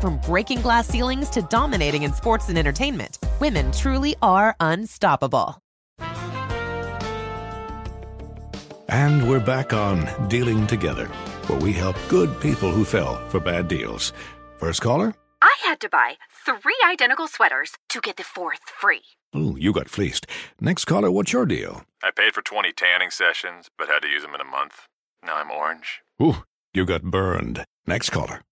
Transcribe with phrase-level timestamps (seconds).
[0.00, 5.58] From breaking glass ceilings to dominating in sports and entertainment, women truly are unstoppable.
[8.88, 11.06] And we're back on Dealing Together,
[11.46, 14.12] where we help good people who fell for bad deals.
[14.58, 15.14] First caller?
[15.42, 19.02] I had to buy three identical sweaters to get the fourth free.
[19.34, 20.26] Ooh, you got fleeced.
[20.60, 21.82] Next caller, what's your deal?
[22.02, 24.88] I paid for 20 tanning sessions, but had to use them in a month.
[25.24, 26.02] Now I'm orange.
[26.22, 27.64] Ooh, you got burned.
[27.86, 28.42] Next caller.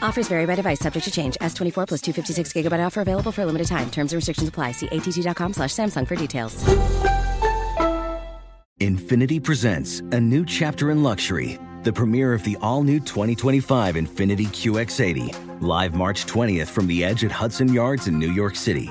[0.00, 1.36] Offers vary by device, subject to change.
[1.40, 3.90] S24 plus 256 gigabyte offer available for a limited time.
[3.90, 4.72] Terms and restrictions apply.
[4.72, 6.64] See att.com slash Samsung for details.
[8.80, 11.58] Infiniti presents a new chapter in luxury.
[11.82, 15.60] The premiere of the all-new 2025 Infiniti QX80.
[15.60, 18.90] Live March 20th from the Edge at Hudson Yards in New York City.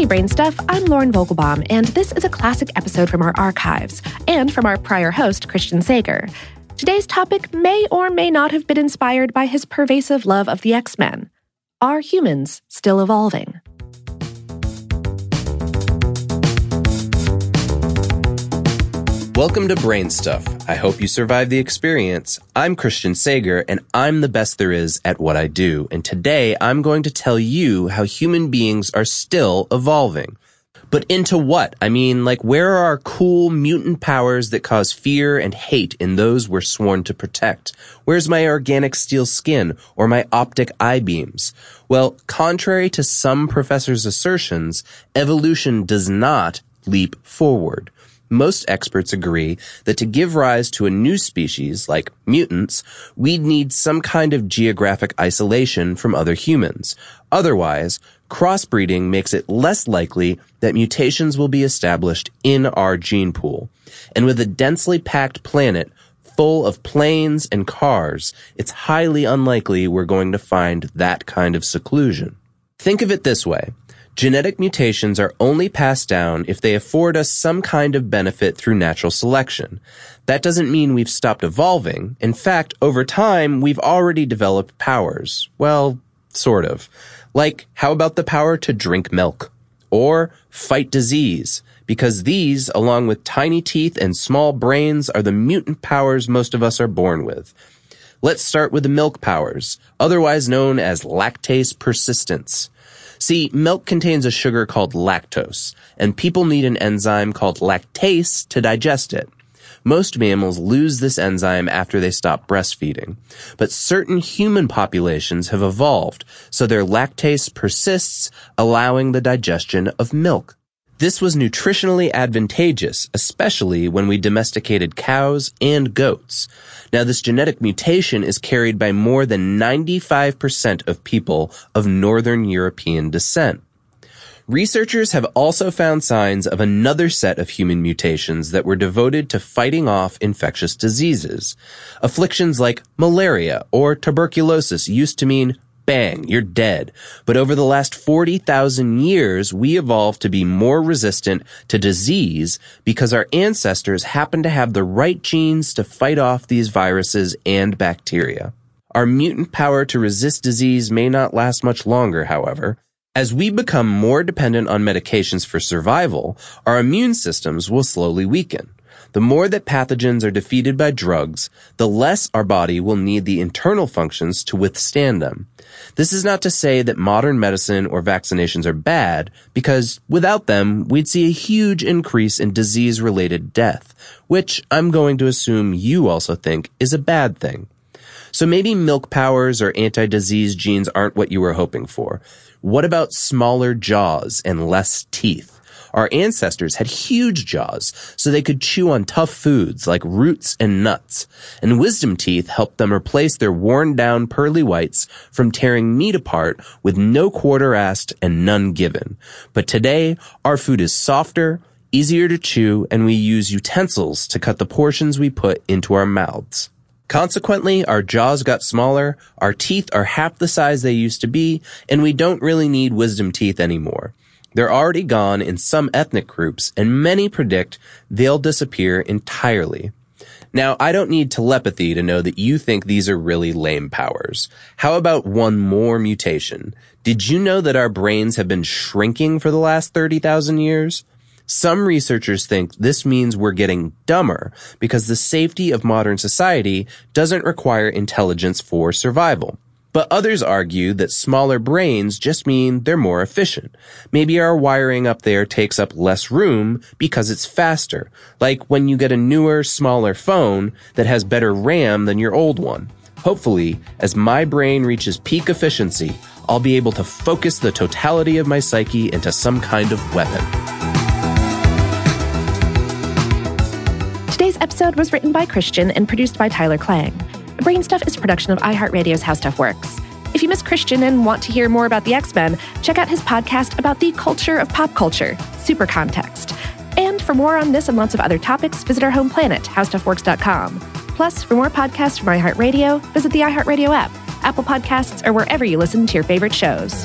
[0.00, 4.00] Hey, Brain Stuff, I'm Lauren Vogelbaum, and this is a classic episode from our archives
[4.26, 6.26] and from our prior host, Christian Sager.
[6.78, 10.72] Today's topic may or may not have been inspired by his pervasive love of the
[10.72, 11.28] X Men.
[11.82, 13.60] Are humans still evolving?
[19.40, 20.44] Welcome to Brain Stuff.
[20.68, 22.38] I hope you survived the experience.
[22.54, 25.88] I'm Christian Sager, and I'm the best there is at what I do.
[25.90, 30.36] And today I'm going to tell you how human beings are still evolving.
[30.90, 31.74] But into what?
[31.80, 36.16] I mean, like, where are our cool mutant powers that cause fear and hate in
[36.16, 37.72] those we're sworn to protect?
[38.04, 41.54] Where's my organic steel skin or my optic eye beams?
[41.88, 44.84] Well, contrary to some professors' assertions,
[45.16, 47.90] evolution does not leap forward
[48.30, 52.82] most experts agree that to give rise to a new species, like mutants,
[53.16, 56.96] we'd need some kind of geographic isolation from other humans.
[57.32, 57.98] Otherwise,
[58.30, 63.68] crossbreeding makes it less likely that mutations will be established in our gene pool.
[64.14, 65.90] And with a densely packed planet
[66.22, 71.64] full of planes and cars, it's highly unlikely we're going to find that kind of
[71.64, 72.36] seclusion.
[72.78, 73.70] Think of it this way.
[74.16, 78.74] Genetic mutations are only passed down if they afford us some kind of benefit through
[78.74, 79.80] natural selection.
[80.26, 82.16] That doesn't mean we've stopped evolving.
[82.20, 85.48] In fact, over time, we've already developed powers.
[85.56, 85.98] Well,
[86.30, 86.88] sort of.
[87.32, 89.52] Like, how about the power to drink milk?
[89.90, 91.62] Or fight disease?
[91.86, 96.62] Because these, along with tiny teeth and small brains, are the mutant powers most of
[96.62, 97.54] us are born with.
[98.22, 102.68] Let's start with the milk powers, otherwise known as lactase persistence.
[103.20, 108.62] See, milk contains a sugar called lactose, and people need an enzyme called lactase to
[108.62, 109.28] digest it.
[109.84, 113.16] Most mammals lose this enzyme after they stop breastfeeding,
[113.58, 120.56] but certain human populations have evolved so their lactase persists, allowing the digestion of milk.
[121.00, 126.46] This was nutritionally advantageous, especially when we domesticated cows and goats.
[126.92, 133.08] Now, this genetic mutation is carried by more than 95% of people of Northern European
[133.08, 133.62] descent.
[134.46, 139.40] Researchers have also found signs of another set of human mutations that were devoted to
[139.40, 141.56] fighting off infectious diseases.
[142.02, 145.56] Afflictions like malaria or tuberculosis used to mean
[145.90, 146.92] bang, you're dead.
[147.26, 153.12] But over the last 40,000 years, we evolved to be more resistant to disease because
[153.12, 158.52] our ancestors happened to have the right genes to fight off these viruses and bacteria.
[158.92, 162.78] Our mutant power to resist disease may not last much longer, however,
[163.16, 168.70] as we become more dependent on medications for survival, our immune systems will slowly weaken.
[169.12, 173.40] The more that pathogens are defeated by drugs, the less our body will need the
[173.40, 175.48] internal functions to withstand them.
[175.96, 180.86] This is not to say that modern medicine or vaccinations are bad, because without them,
[180.88, 183.94] we'd see a huge increase in disease-related death,
[184.28, 187.66] which I'm going to assume you also think is a bad thing.
[188.32, 192.20] So maybe milk powers or anti-disease genes aren't what you were hoping for.
[192.60, 195.59] What about smaller jaws and less teeth?
[195.94, 200.84] Our ancestors had huge jaws, so they could chew on tough foods like roots and
[200.84, 201.26] nuts.
[201.62, 206.60] And wisdom teeth helped them replace their worn down pearly whites from tearing meat apart
[206.82, 209.16] with no quarter asked and none given.
[209.52, 211.60] But today, our food is softer,
[211.92, 216.06] easier to chew, and we use utensils to cut the portions we put into our
[216.06, 216.70] mouths.
[217.08, 221.60] Consequently, our jaws got smaller, our teeth are half the size they used to be,
[221.88, 224.14] and we don't really need wisdom teeth anymore.
[224.54, 227.78] They're already gone in some ethnic groups, and many predict
[228.10, 229.92] they'll disappear entirely.
[230.52, 234.48] Now, I don't need telepathy to know that you think these are really lame powers.
[234.78, 236.74] How about one more mutation?
[237.04, 241.04] Did you know that our brains have been shrinking for the last 30,000 years?
[241.46, 247.44] Some researchers think this means we're getting dumber because the safety of modern society doesn't
[247.44, 249.58] require intelligence for survival.
[249.92, 253.74] But others argue that smaller brains just mean they're more efficient.
[254.12, 258.96] Maybe our wiring up there takes up less room because it's faster, like when you
[258.96, 262.90] get a newer, smaller phone that has better RAM than your old one.
[263.18, 266.16] Hopefully, as my brain reaches peak efficiency,
[266.48, 270.44] I'll be able to focus the totality of my psyche into some kind of weapon.
[274.30, 277.12] Today's episode was written by Christian and produced by Tyler Klang.
[277.60, 280.00] Brain Stuff is a production of iHeartRadio's How Stuff Works.
[280.32, 283.08] If you miss Christian and want to hear more about the X Men, check out
[283.08, 286.54] his podcast about the culture of pop culture, Super Context.
[286.96, 290.80] And for more on this and lots of other topics, visit our home planet, howstuffworks.com.
[290.80, 294.10] Plus, for more podcasts from iHeartRadio, visit the iHeartRadio app,
[294.42, 297.04] Apple Podcasts, or wherever you listen to your favorite shows.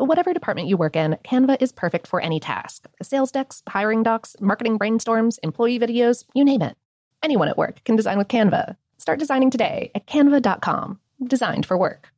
[0.00, 4.34] Whatever department you work in, Canva is perfect for any task sales decks, hiring docs,
[4.40, 6.74] marketing brainstorms, employee videos, you name it.
[7.22, 8.76] Anyone at work can design with Canva.
[8.96, 10.98] Start designing today at canva.com.
[11.22, 12.10] Designed for work.